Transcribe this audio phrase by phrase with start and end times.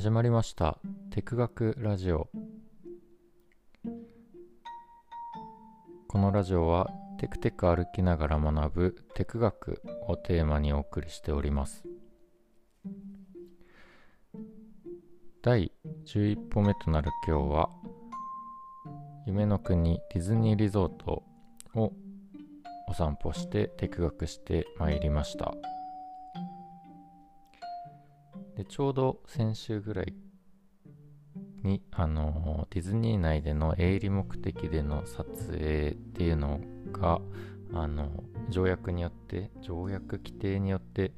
[0.00, 0.78] 始まりました。
[1.10, 2.30] テク学ラジオ。
[6.08, 6.88] このラジオは
[7.18, 11.84] テクテク歩きながら学ぶテク学をテーマにお送りしております。
[15.42, 15.70] 第
[16.06, 17.68] 11歩目となる今日は
[19.26, 21.24] 夢の国ディズニーリゾート
[21.74, 21.92] を
[22.88, 25.52] お散歩してテク学してまいりました。
[28.60, 30.12] でちょうど先週ぐらい
[31.62, 36.60] に、あのディズニー内での営利目的での撮影っていうの
[36.92, 37.22] が、
[37.72, 38.10] あの
[38.50, 41.12] 条約によって条約規定によって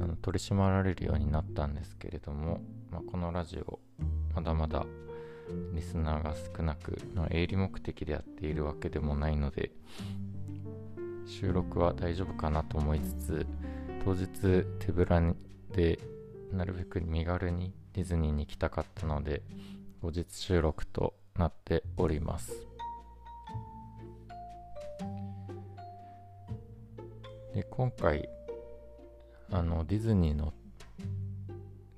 [0.00, 2.60] あの取り締まられるようになったんですけれども、
[2.90, 3.78] まあ、このラジオ
[4.34, 4.84] まだまだ
[5.74, 9.70] リスナーが少なく、まあ、営利目的でやっているわけでもないので
[11.24, 13.46] 収録は大丈夫かなと思いつつ
[14.04, 14.26] 当日
[14.80, 15.22] 手ぶら
[15.72, 15.98] で
[16.54, 19.42] なるべく身軽にディズニーに行きたかったので
[20.00, 22.66] 後日収録となっております。
[27.54, 28.28] で今回
[29.50, 30.52] あのディズニーの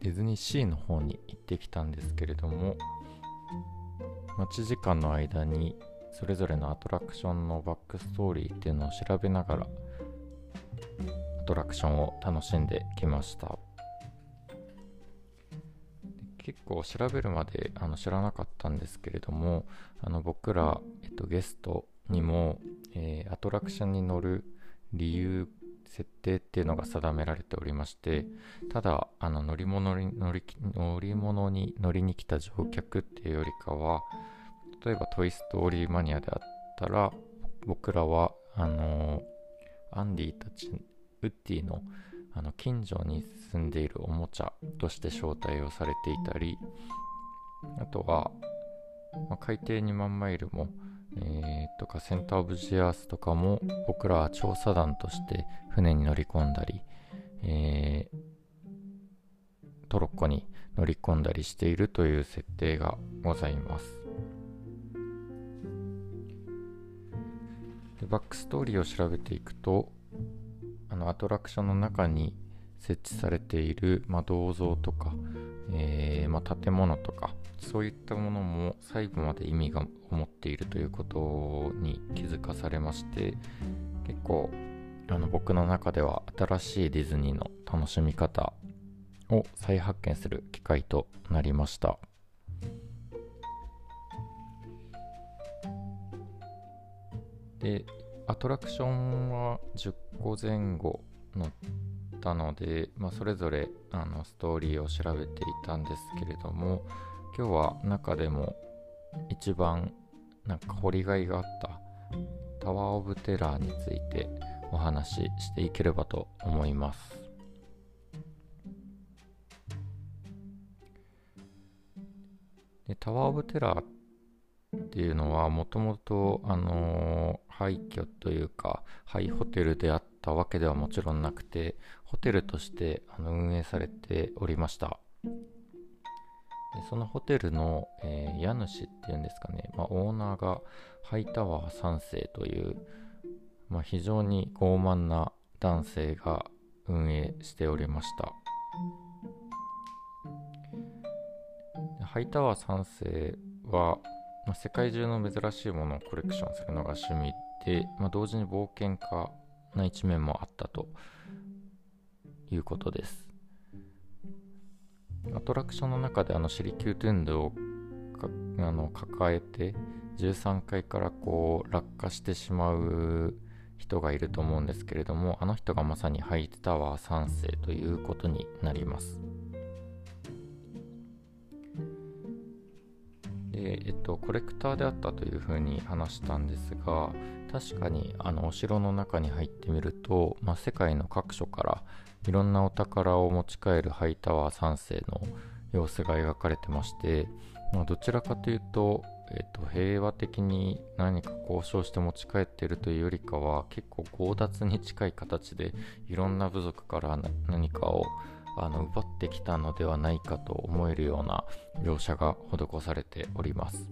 [0.01, 2.77] ディズニーシーの方に行ってきたんですけれども
[4.37, 5.77] 待ち時間の間に
[6.13, 9.67] それぞれのアトラクションのバックストーリーっていうのを調べながら
[11.41, 13.66] アトラクションを楽しんできました。
[16.67, 19.65] 構調べるまであの知らなかったんですけれども
[20.03, 22.59] あの僕ら、えっと、ゲストにも、
[22.95, 24.45] えー、アトラクションに乗る
[24.93, 25.49] 理由
[25.87, 28.27] 設定っていうのが定められておりまして
[28.71, 30.43] ただあの乗り物に乗り
[30.75, 34.03] 乗り物に乗りに来た乗客っていうよりかは
[34.85, 36.41] 例えば「トイ・ストーリー・マニア」であっ
[36.79, 37.13] たら
[37.65, 39.23] 僕らはあの
[39.93, 40.71] アンディたち
[41.23, 41.83] ウッディの
[42.37, 46.59] あの近所に住んでいるおもちゃとして招待をされていたり
[47.81, 48.31] あとは、
[49.31, 50.69] まあ、海底2万マイルも、
[51.17, 56.83] えー、とかセンター・オブ・ジ・アースとかも僕らは調査団として船に乗り込んだり、
[57.43, 58.19] えー、
[59.89, 60.47] トロッコに
[60.77, 63.99] 乗り込んだりしているという設定がございます。
[68.09, 69.91] バックストーリーを調べていくと
[70.97, 72.33] あのアトラクションの中に
[72.81, 75.13] 設置されている、まあ、銅像とか、
[75.75, 83.35] えー、まあ、建物とかそういったものも細部まで意味が持っているということに気づかされまして
[84.07, 84.51] 結構
[85.09, 88.55] あの僕の中では新しいディズニーの楽しみ方
[89.29, 91.99] を再発見する機会となりました。
[97.59, 97.85] で
[98.29, 101.01] アトラクションは10個前後
[101.37, 101.49] 乗っ
[102.21, 106.85] たので、まあ、それぞれあのストーリーを調べていたんですけれども
[107.39, 108.57] 今日は中でも
[109.31, 109.93] 一番
[110.45, 111.81] なんか掘りがいがあった
[112.61, 114.29] タワー・オブ・テラーについて
[114.73, 117.21] お話ししていければと思います。
[122.89, 123.85] でタワー・オブ・テラーっ
[124.77, 134.99] っていうのはもともとあの廃墟というか廃ホテルであったわけではもちろんなくてホテルとしてあの運営されておりました。
[135.25, 135.31] で
[136.91, 140.61] そのホテルの、えー、家主っていうんですかね、まあ、オーナーが
[141.05, 142.77] ハイタワー3世という、
[143.71, 146.45] まあ、非常に傲慢な男性が
[146.89, 148.35] 運営しておりました。
[152.05, 153.39] ハイタワー3世
[153.71, 153.99] は、
[154.47, 157.33] まあ、世界中の珍しいものをコレクションするのが趣味
[157.65, 159.31] で、まあ、同時に冒険家
[159.75, 160.89] な一面もあったと
[162.51, 163.27] いうことです。
[165.35, 167.53] アトラクションの中であのシリキュートゥンドを
[168.59, 169.75] あの抱えて
[170.19, 173.35] 13階からこう落下してしまう
[173.77, 179.21] 人がいると思うんですけれどもあの人がまさにハイタワー3世ということになります。
[183.67, 187.11] で、えっと、コレクターであったというふうに話したんですが
[187.51, 191.83] 確かにあのお城の中に入ってみると、まあ、世界の各所から
[192.29, 195.21] いろんなお宝を持ち帰るハイタワー3世の
[195.73, 197.29] 様子が描かれてまして、
[197.73, 205.73] まあ、どちらかというと、えっと、平和的に何か交渉して持ち帰っているというよりかは結構強奪に近い形で
[206.09, 208.05] いろんな部族から何かを
[208.57, 211.45] あの奪ってきたのではないかと思えるような
[211.83, 213.89] 描写が施されております。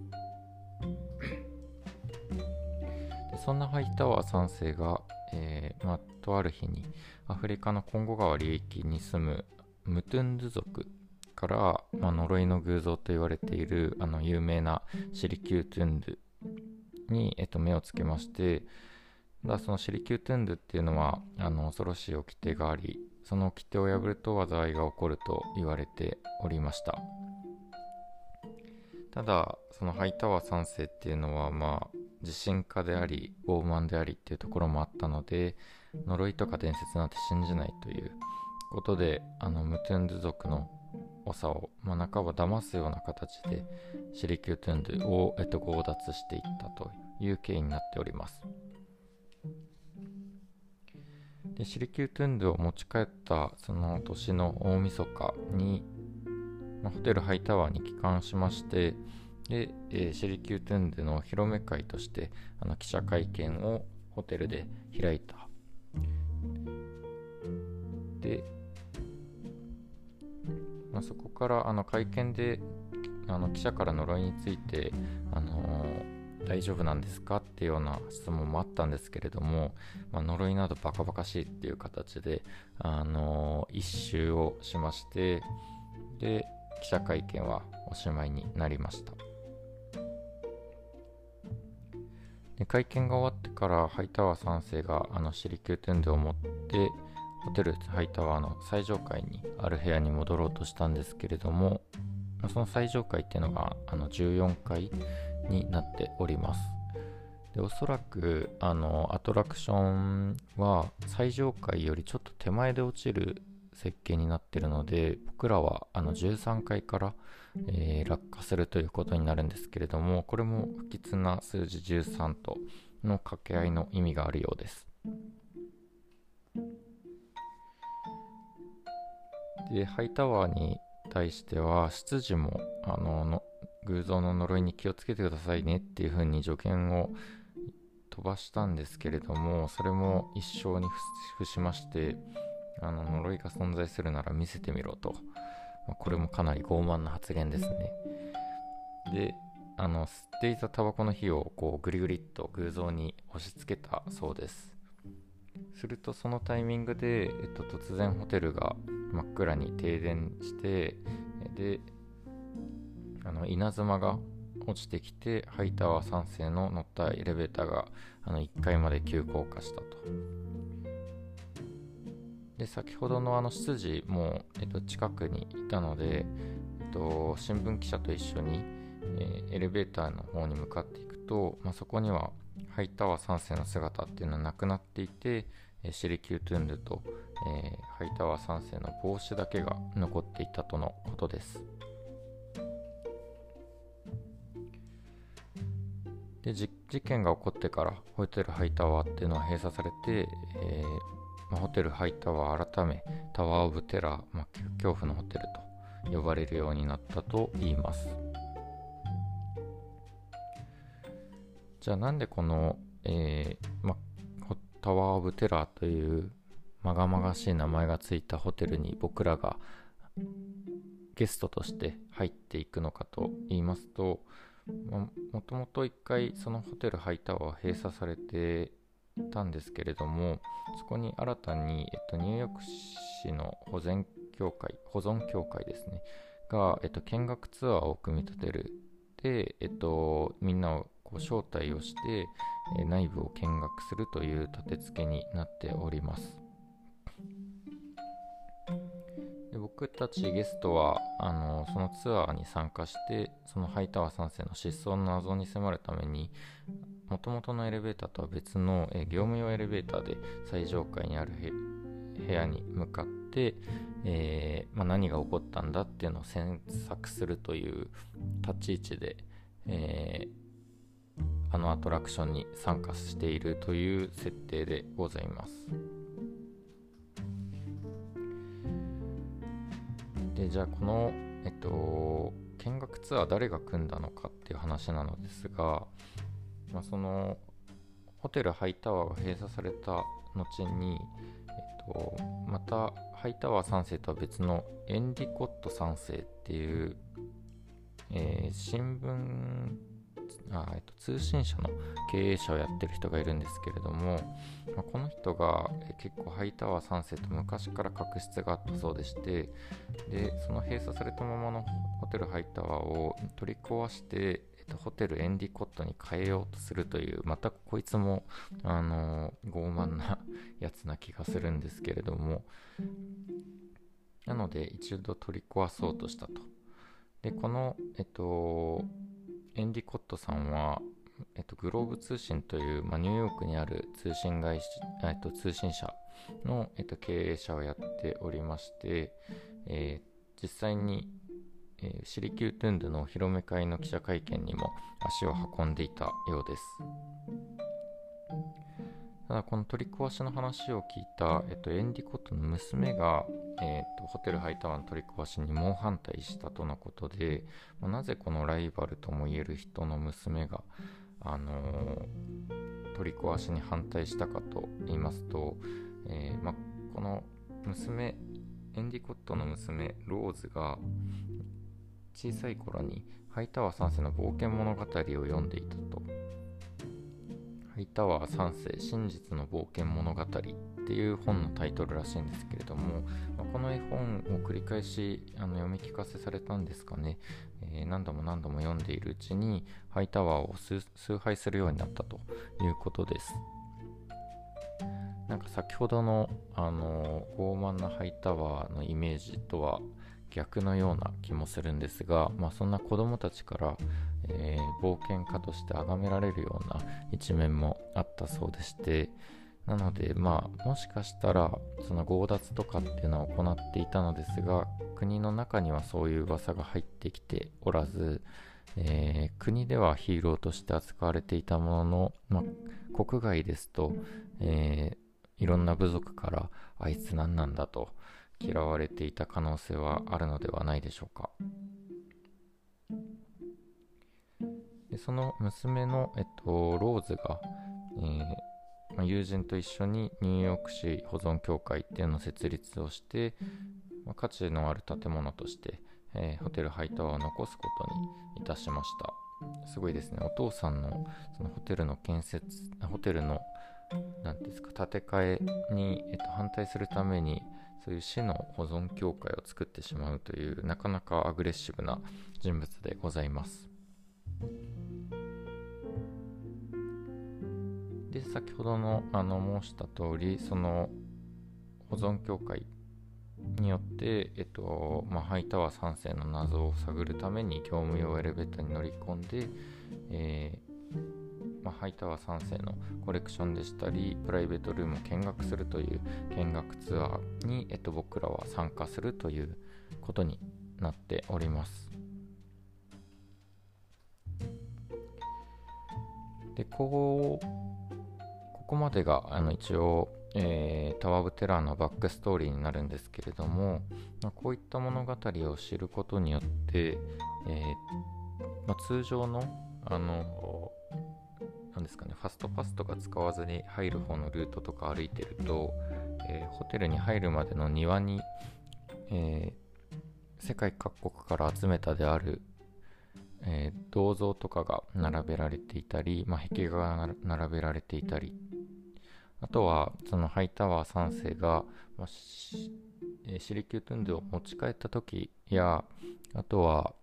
[3.30, 5.00] でそんなハイタワー3世が、
[5.32, 6.84] えーまあ、とある日に
[7.26, 9.44] アフリカのコンゴ川流域に住む
[9.84, 10.86] ムトゥンズ族
[11.34, 11.56] から、
[11.98, 14.82] まあ、呪いの偶像と言われているあの有名な
[15.12, 18.62] シリキュートゥンドゥに、えっと、目をつけまして
[19.44, 26.98] だそのシリキュートゥンドゥっていうのはあの恐ろしい掟がありその掟を破ると災いが起こると言われておりました。
[29.10, 35.56] ただそのハイタワー3世っていうのはまあ自信家であり傲慢でありっていうところもあったので
[36.06, 38.10] 呪いとか伝説なんて信じないという
[38.72, 40.68] ことであのムトゥンドゥ族の
[41.26, 43.64] 長を、まあ、半ば騙すような形で
[44.12, 48.42] シリキュートゥンドゥを、えっと、強奪していったという経緯になっております。
[51.44, 55.82] でシリキュートゥンドゥを持ち帰ったその年の大晦日に、
[56.82, 58.94] まあ、ホテルハイタワーに帰還しまして
[59.48, 62.30] で、えー、シリキュートゥンドゥの披露目会として
[62.60, 64.66] あの記者会見をホテルで
[64.98, 65.36] 開いた。
[68.20, 68.42] で
[70.94, 72.60] まあ、そこからあの会見で
[73.26, 74.92] あの記者から呪いについて、
[75.32, 75.83] あのー、
[76.46, 77.36] 大丈夫なんですか？
[77.36, 79.74] っていうような質問もあったんですけれども、
[80.12, 82.42] まあ、呪いなどバカバカしいっていう形で、
[82.78, 85.42] あのー、一周をしまして
[86.18, 86.44] で
[86.82, 89.12] 記者会見はおしまいになりました。
[92.58, 96.34] で会見が終わってからハイタワー3世があのシリキューテンドを持っ
[96.68, 96.88] て
[97.44, 101.80] ホテルハイタワーの最上階にある部屋に戻ろうとしたんですけれども
[102.52, 104.90] その最上階っていうのがあの14階
[105.48, 106.60] になっております。
[107.54, 113.42] でおそらくあのアトラクションは最上階よりちょっと手前で落ちる
[113.72, 117.14] 設計になってるので僕らはあの13階から、
[117.68, 122.56] えー、落下するということになるんですけれどもこれも不吉な数字13と
[123.04, 124.88] の掛け合いの意味があるようです。
[129.70, 130.78] で、ハイタワーに
[131.10, 133.42] 対しては、執事も、あのの、
[133.86, 137.10] 偶像の呪いに気をつけてくださいねっていう風に助言を
[138.10, 140.86] 飛ばしたんですけれども、それも一生に
[141.38, 142.16] 付しまして、
[142.80, 145.14] あの、呪いが存在するなら見せてみろと。
[145.86, 147.90] まあ、これもかなり傲慢な発言ですね。
[149.12, 149.34] で、
[149.76, 154.74] あの、吸っていたタバコの火をこうぐりぐりっと偶像に押し付けたそうです。
[155.74, 158.74] するとそのタイミングで、えっと、突然ホテルが
[159.12, 160.96] 真っ暗に停電して
[161.54, 161.80] で
[163.24, 164.18] あの稲妻が
[164.66, 167.86] 落ちてきてハイタワー3世の乗ったエレベーターが
[168.24, 169.96] あの1階まで急降下したと
[172.58, 176.24] で先ほどのあの執事も、えっと、近くにいたので、え
[176.88, 178.60] っと、新聞記者と一緒に、
[179.18, 182.30] えー、エレベーターの方に向かっていくと、まあ、そこには
[182.70, 185.46] ハイタワー3世の姿っていうのはなくなっていて、
[185.82, 187.02] えシリキュートゥンドゥと、
[187.64, 191.62] えー、ハイタワー3世の帽子だけが残っていたとのことです。
[196.44, 196.68] で事
[197.00, 200.28] 件が起こってからホテルハイタワーっていうのは閉鎖されて、
[200.62, 200.84] えー
[201.50, 203.02] まあ、ホテルハイタワー改め
[203.32, 204.46] タワーオブテラー、まあ、
[204.76, 205.44] 恐怖のホテル
[206.04, 208.08] と呼ばれるようになったと言います。
[211.80, 213.96] じゃあなんでこの、えーま
[214.50, 216.30] あ、タワーオブテラーという
[216.82, 219.56] まがまがしい名前がついたホテルに僕らが
[221.14, 224.20] ゲストとして入っていくのかと言いますと
[224.66, 228.72] もともと一回そのホテルハイタワーは閉鎖されて
[229.32, 230.40] たんですけれども
[230.78, 232.62] そこに新たに、えっと、ニューヨーク
[233.24, 234.06] 市の保全
[234.36, 236.00] 協会保存協会ですね
[236.50, 238.70] が、えっと、見学ツアーを組み立てる。
[239.22, 242.26] で、えっと、みんなをこう招待をして、
[242.78, 246.43] え内部を見学するという立て付けになっております。
[249.54, 256.28] で僕たちゲストはあのそのツアーに参加してそのハイタワー3世の失踪の謎に迫るために
[257.08, 260.16] もともとのエレベーターとは別の、え業務用エレベーターで
[260.50, 261.30] 最上階にある
[262.26, 263.54] 部屋に向かって、
[264.04, 267.88] えー、まあ、何が起こったんだっていうのを詮索するという
[268.40, 269.16] 立ち位置で、
[269.66, 276.03] えー、あのアトラクションに参加しているという設定でございます。
[280.34, 281.12] でじゃあこの
[281.44, 285.86] えっと見学ツアー誰が組んだのかっていう話なのですが、
[286.72, 287.36] まあ、その
[288.18, 290.02] ホテルハイタワーが閉鎖された
[290.34, 290.98] 後に、
[291.48, 292.16] えっと、
[292.48, 296.96] またハイタワー3世とは別のエンディコット3世っていう、
[298.10, 299.93] えー、新聞
[300.50, 301.70] あ、えっと、通信社の
[302.10, 304.16] 経営者をやってる人がいるんですけれども、
[304.74, 309.50] まあ、この人が、え結構ハイタワー3世と昔から確執があったそうでして
[310.10, 311.64] でその閉鎖されたままの
[312.00, 318.24] ホテルハイタワーを取り壊してえっと、ホテルエンディコットに変えようとするというまたこいつも、
[318.62, 320.18] あの、傲慢な
[320.58, 322.44] やつな気がするんですけれども
[324.26, 326.32] なので一度取り壊そうとしたと。
[327.22, 328.82] でこの、えっと、
[329.56, 330.82] エンディコットさんは、
[331.36, 335.92] えっと、グローブ通信という、まあ、ニューヨークにある通信会社、えっと、通信社
[336.44, 339.12] の、えっと、経営者をやっておりまして、
[339.66, 341.08] えー、実際に、
[341.82, 344.70] えー、シリキュートゥンドのお披露目会の記者会見にも
[345.00, 346.62] 足を運んでいたようです。
[349.28, 353.24] ただこの取り壊しの話を聞いた、えっと、エンディコットの娘が、
[353.62, 357.44] えーと、ホテルハイタワーの取り壊しに猛反対したとのことで、
[357.80, 360.62] まあ、なぜこのライバルともいえる人の娘が、
[361.20, 365.56] あのー、取り壊しに反対したかと言いますと、
[366.08, 366.54] えー、まあ、
[366.94, 367.24] この
[367.64, 368.16] 娘
[368.76, 370.78] エンディコットの娘ローズが
[372.12, 376.02] 小さい頃にハイタワー3世の冒険物語を読んでいたと
[377.74, 380.26] ハイタワー3世真実の冒険物語っ
[380.86, 383.00] ていう本のタイトルらしいんですけれども、
[383.36, 387.18] まあ、この絵本を繰り返しあの読み聞かせされたんですかね、
[387.72, 392.20] えー、何度も何度も読んでいるうちにハイタワーを崇拝するようになったと
[392.62, 393.34] いうことです。
[395.28, 399.80] なんか先ほどの、あの傲慢なハイタワーのイメージとは
[400.34, 403.76] 逆のような気もするんですが、まあ、そんな子供たちから
[404.28, 406.80] えー、冒険家として崇められるような
[407.12, 409.10] 一面もあったそうでして
[409.66, 411.50] なのでまあもしかしたら
[411.86, 418.22] その強奪とかっていうのを行っていたのですが国の中にはそういう噂が入ってきておらず、
[418.76, 423.94] えー、国ではヒーローとして扱われていたものの、まあ、国外ですと、
[424.40, 427.88] えー、いろんな部族からあいつ何なんだと
[428.44, 431.30] 嫌われていた可能性はあるのではないでしょうか。
[434.90, 437.40] でその娘の、えっと、ローズが、
[437.98, 438.54] えー
[438.96, 443.34] ま、友人と一緒にニューヨーク市保存協会っていうのを設立をして、
[444.04, 445.80] ま、価値のある建物として、
[446.14, 449.12] えー、ホテルハイタワーを残すことにいたしました
[449.66, 452.46] すごいですねお父さんのそのホテルの建設
[452.82, 453.40] ホテルの
[454.22, 455.38] 何ですか建て替
[455.70, 457.42] えに、えっと、反対するために
[457.84, 462.00] そういう市の保存協会を作ってしまうというなかなかアグレッシブな
[462.40, 463.68] 人物でございます。
[468.10, 470.88] で先ほどのあの申した通りその
[471.90, 472.64] 保存協会
[473.60, 479.48] によって、えっとまあ、ハイタワー3世の謎を探るために業務用エレベーターに乗り込んで、
[480.10, 480.63] えー、
[481.64, 486.00] まあ、ハイタワー3世のコレクションでしたりプライベートルームを見学するという
[486.36, 489.56] 見学ツアーに、えっと、僕らは参加するという
[490.02, 490.38] ことに
[490.78, 491.90] なっております。
[496.54, 497.46] でこう
[498.52, 503.82] ここまでがあの一応、えー、タワー・オブ・テラーのバックストーリーになるんですけれども、
[504.22, 506.98] まあ、こういった物語を知ることによって、
[507.48, 509.42] えー、まあ、通常の
[509.84, 510.70] あの
[511.74, 515.72] なんですかね、ファストパスとか使わずに入る方のルートとか歩いてると、
[516.28, 518.20] えー、ホテルに入るまでの庭に、
[519.10, 522.42] えー、世界各国から集めたである、
[523.42, 528.32] えー、銅像とかが並べられていたり、まあ、壁画が並べられていたり
[529.44, 531.64] あとは、そのハイタワー3世が、
[531.98, 532.70] まあ、シ
[533.54, 535.84] リキュートゥンドを持ち帰った時や、
[536.32, 536.94] あとは、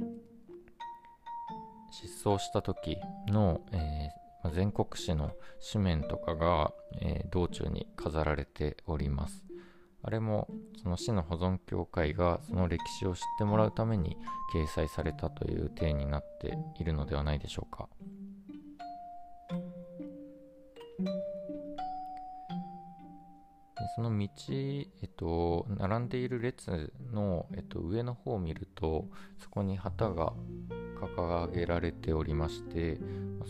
[1.91, 2.97] 失踪した時
[3.27, 4.09] の、え
[4.49, 5.31] 全国紙の
[5.71, 9.43] 紙面とかが、えー、道中に飾られております。
[10.03, 10.47] あれも
[10.81, 14.17] その市の保存協会がその歴史を知ってもらうために
[14.53, 17.87] 掲載されたという体になっているのではないでしょうか。
[23.95, 30.33] その道、えっと、並んでいる列の、えっと、上の方を見ると、そこに旗が
[31.07, 32.99] 掲げられておりまして、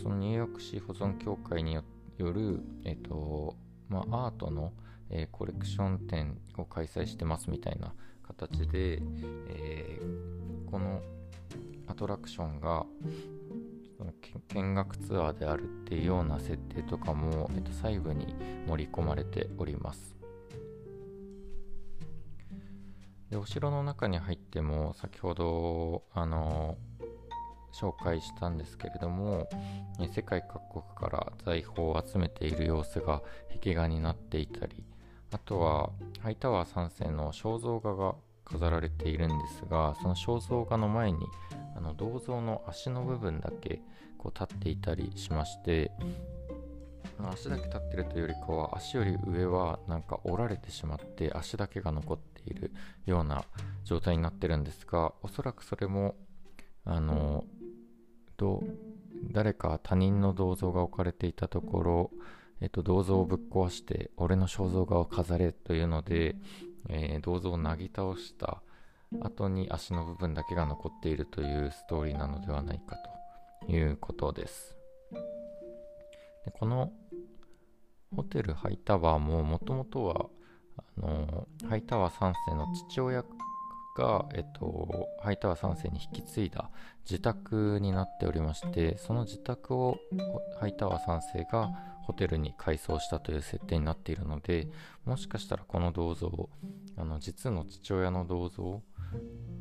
[0.02, 1.82] そのニューヨーク市保存協会によ
[2.18, 3.56] る、えっと
[3.88, 4.72] まあ、アートの、
[5.10, 7.92] えー、コレクション展を開催してますみたいな
[8.26, 9.02] 形で、
[9.48, 11.02] えー、この
[11.86, 12.86] アトラクションが
[14.48, 18.34] 見学ツアーであるっていうような設定とかも、えっと、細部に
[18.66, 20.16] 盛り込まれております。
[23.30, 26.76] でお城の中に入っても先ほどあの
[27.72, 29.48] 紹介したんですけれども、
[30.14, 33.22] 世界各国から財宝を集めている様子が
[33.62, 34.84] 壁画になっていたり
[35.30, 38.14] あとはハイタワー3世の肖像画が
[38.44, 41.26] 飾られているんですがその肖像画の前に
[41.76, 43.80] あの銅像の足の部分だけ
[44.18, 45.90] こう立っていたりしまして
[47.18, 52.72] 足だけ立ってるというよりかは足より上はなんか折られてしまって足だけが残っている
[53.06, 53.44] ような
[53.84, 56.16] 状態になってるんですがおそらくそれも
[56.84, 57.44] あの
[58.42, 58.64] ど
[59.30, 62.10] 誰か他人の銅像が置かれていたところ、
[62.60, 66.34] えっと、銅像をぶっ壊して俺の肖像画を飾れというので、
[66.88, 68.62] えー、銅像をなぎ倒した
[69.20, 72.96] 後に足の部分だけが残っているというストーリーなのではないか
[73.66, 74.76] ということです。
[76.44, 76.90] でこの
[78.14, 80.26] ホテルハイタワーももともとは
[80.76, 83.22] あのハイタワー3世の父親
[83.96, 86.70] が、えっと、ハイタワー3世に引き継いだ
[87.08, 89.98] 自宅になっておりましてその自宅を
[90.58, 91.70] ハイタワー3世が
[92.02, 94.68] ホテルに改装したという設定になっているので
[95.04, 96.48] もしかしたらこの銅像
[96.96, 98.82] あの実の父親の銅像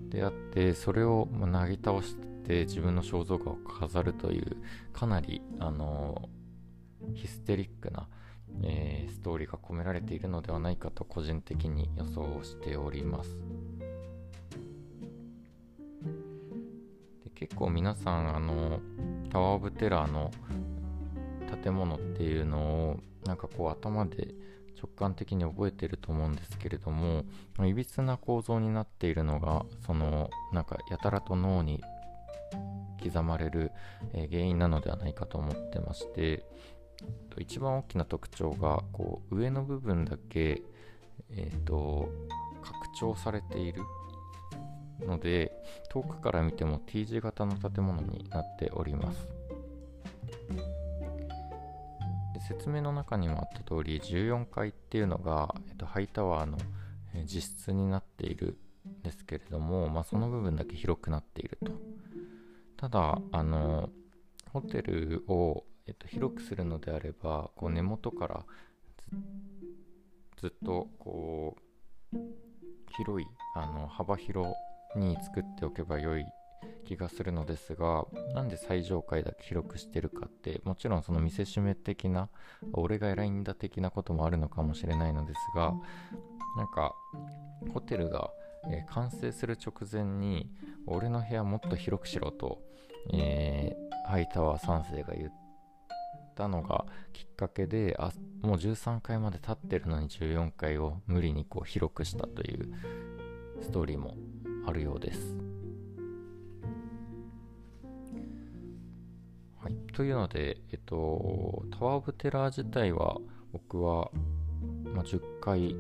[0.10, 4.58] であってそれをなぎ倒して自分の肖像画を飾るという
[4.92, 6.30] かなりあの
[7.14, 8.08] ヒステリックな、
[8.64, 13.38] えー、ストーリーが込められているのではないかと個人的に予想しております。
[17.42, 18.80] 結構皆さんあの
[19.32, 20.30] タワー・オブ・テラーの
[21.64, 24.36] 建物っていうのをなんかこう頭で
[24.78, 27.26] 直感的に覚えてると思うんですけれども
[27.66, 31.82] いびつな構造になっているのがそのなんかやたらと脳に
[33.04, 33.72] 刻まれる、
[34.14, 36.46] え、原因なのではないかと思ってまして
[37.40, 40.62] 一番大きな特徴がこう上の部分だけ、
[41.32, 42.08] えーと
[42.62, 43.82] 拡張されている
[45.06, 45.52] ので
[45.90, 49.28] 遠くから見ても T 字型の建物になっております。
[52.34, 56.58] で説明の中にもあった通り14階っていうのが、えっと、ハイタワーの
[57.26, 58.58] 実質になっている
[59.00, 61.72] んですけれども、まあ、その部分だけ広くなっていると。
[62.78, 63.90] ただあの
[64.52, 68.44] ホテルを、えっと、広くするのであればこう根元から
[70.38, 71.56] ずっとこ
[72.14, 72.18] う
[72.98, 74.50] 広いあの幅広
[74.96, 76.26] に作っておけば良い
[76.86, 82.30] 気がするのですがなんで最上階だけ広くしてるかってもちろんその見せしめ的な
[82.74, 85.74] 俺が偉いんだ的なこともあるのかもしれないのですが
[86.58, 86.94] なんか
[87.74, 88.32] ホテルが、
[88.70, 90.50] えー、完成する直前に
[90.86, 92.60] 俺の部屋もっと広くしろと、
[93.14, 95.32] えー、ハイタワー3世が言っ
[96.36, 102.70] たのがきっかけであもう13階まで立ってるのに14階を無理にこう広くしたという
[103.62, 104.16] ストーリーも
[104.66, 105.36] あるようです。
[109.62, 113.18] はい、というので、えっと、タワー・オブ・テラー自体は
[113.54, 114.10] 僕は、
[114.94, 115.76] まあ、10回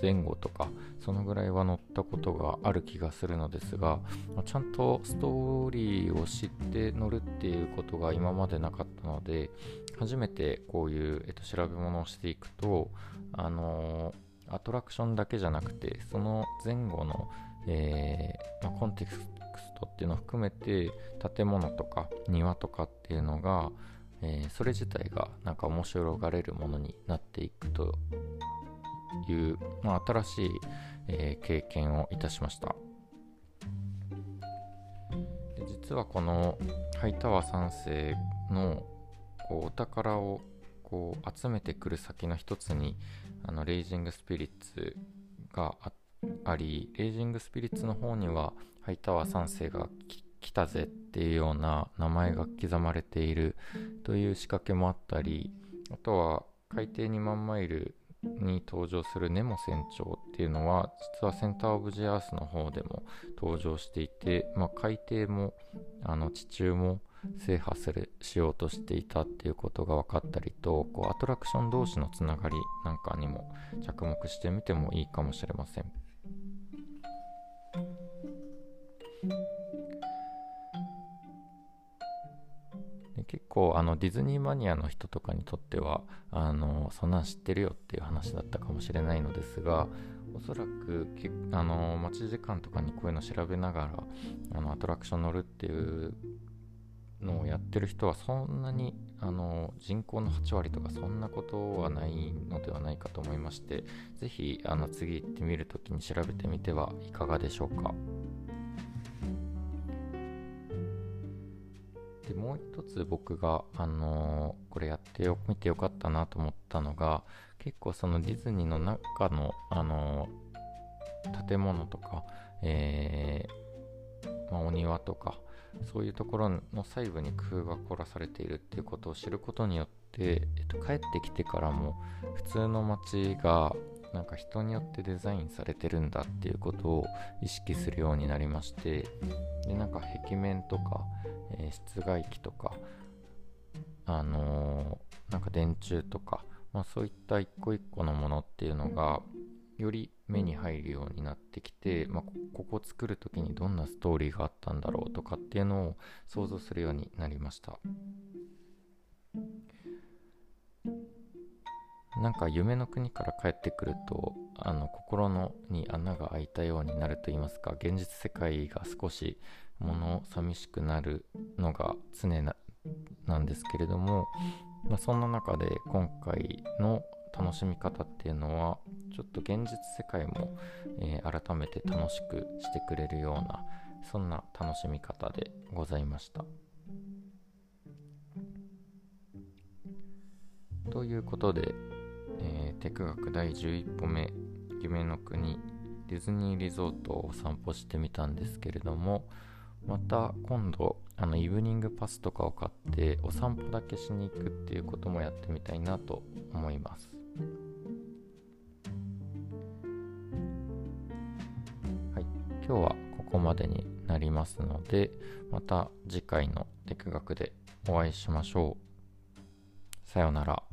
[0.00, 0.68] 前後とか
[1.00, 4.00] そのぐらいは乗ったことがある気がするのですが、
[4.34, 9.50] ま、ちゃんとストーリーを知って乗るっていうことが今までなかったので
[9.98, 12.90] 初めてこういう、えっと、調べ物をしていくと
[13.32, 14.14] あの、
[14.48, 17.28] アトラクションだけじゃなくてその前後の
[17.66, 19.18] えー、まあ、コンテクス
[19.78, 20.90] トっていうのを含めて
[21.34, 23.70] 建物とか庭とかっていうのが、
[24.22, 27.94] えー、それ自体がなんか面白がれるものになっていくと
[29.28, 30.50] いう、まあ、新しい、
[31.08, 32.74] えー、経験をいたしました。
[35.56, 36.58] で実はこの
[37.00, 38.16] ハイタワー3世
[38.50, 38.82] の
[39.48, 40.40] こうお宝を
[40.82, 42.96] こう集めてくる先の一つに
[43.44, 44.96] あのレイジングスピリッツ
[45.52, 45.92] があっ
[46.44, 48.52] ありレイジングスピリッツの方には
[48.82, 49.88] ハイタワー3世が
[50.40, 53.56] 来たぜっていうような名前が刻まれている
[54.04, 55.50] という仕掛けもあったり
[55.92, 63.02] あとは海底2万マイルに登場するネモ船長っていうのは実はセンターオブジアースの方でも
[63.36, 65.54] 登場していて、まあ、海底も
[66.04, 67.00] あの地中も
[67.38, 73.52] 制覇するしようとしていたっていうことが分かったりとこうアトラクション同士のつながりなんかにも
[73.84, 76.09] 着目してみてもいいかもしれません。
[83.16, 89.86] で結構あのディズニーマニアの人とかにとってはあのそんなん知ってるよっていう話だったかもしれないのですが
[90.34, 93.90] おそらくけあの待ち時間とかにこういうの調べながら
[94.54, 96.14] あのアトラクション乗るっていう
[97.20, 103.84] のをやってる人はそんなにあの人口の8割とかそんなことはないのではないかと思いまして
[104.16, 107.94] 是非次行ってみるときに調べてみてはいかがでしょうか。
[112.26, 117.24] でもう一つ僕が、あのこれやってよみてよかったなと思ったのが
[117.58, 120.28] 結構そのディズニーの中の、あの
[121.48, 122.24] 建物とか、
[122.62, 125.40] えーまあ、お庭とか
[125.92, 131.96] そういうところの細部に工夫が凝らされているっていうことを知ることによって、えっと、帰ってきてからも
[132.34, 133.74] 普通の街が
[134.12, 137.06] なんか人によってデザインされてるんだっていうことを
[137.42, 139.06] 意識するようになりまして
[139.64, 141.04] でなんか壁面とか、
[141.58, 142.72] えー室外機とか
[144.06, 149.20] あのーなんか電柱とか、まあ、そういった一個一個のものっていうのが
[149.80, 155.96] より目に入るようになってきて、まあ、こここ作る時にどんなストーリーがあったんだろうとかっていうのを
[156.28, 157.78] 想像するようになりました。
[162.22, 169.38] なんか夢の国から帰ってくるとあの心のに穴が開いたようになると言いますか現実世界が少し
[169.78, 171.24] 物寂しくなる
[171.56, 172.54] のが常な
[173.26, 174.26] なんですけれども、
[174.88, 177.02] まあ、そんな中で今回の
[177.36, 178.78] 楽しみ方っていうのは
[179.14, 180.56] ちょっと現実世界も、
[181.00, 183.64] えー改めて楽しくしてくれるような
[184.10, 186.44] そんな楽しみ方でございました。
[190.90, 191.74] ということで、
[192.40, 194.32] えーテク学第11歩目
[194.80, 195.60] 夢の国
[196.08, 199.28] ディズニーリゾートをお散歩してみたんですけれども
[199.86, 207.10] また今度あのイブニングパスとかを買ってお散歩だけしに行くっていうこともやってみたいなと思います
[212.14, 212.26] はい。
[212.66, 215.10] 今日はここまでになりますので
[215.50, 217.52] また次回のテク学で
[217.88, 220.08] お会いしましょう。
[220.08, 220.69] さようなら。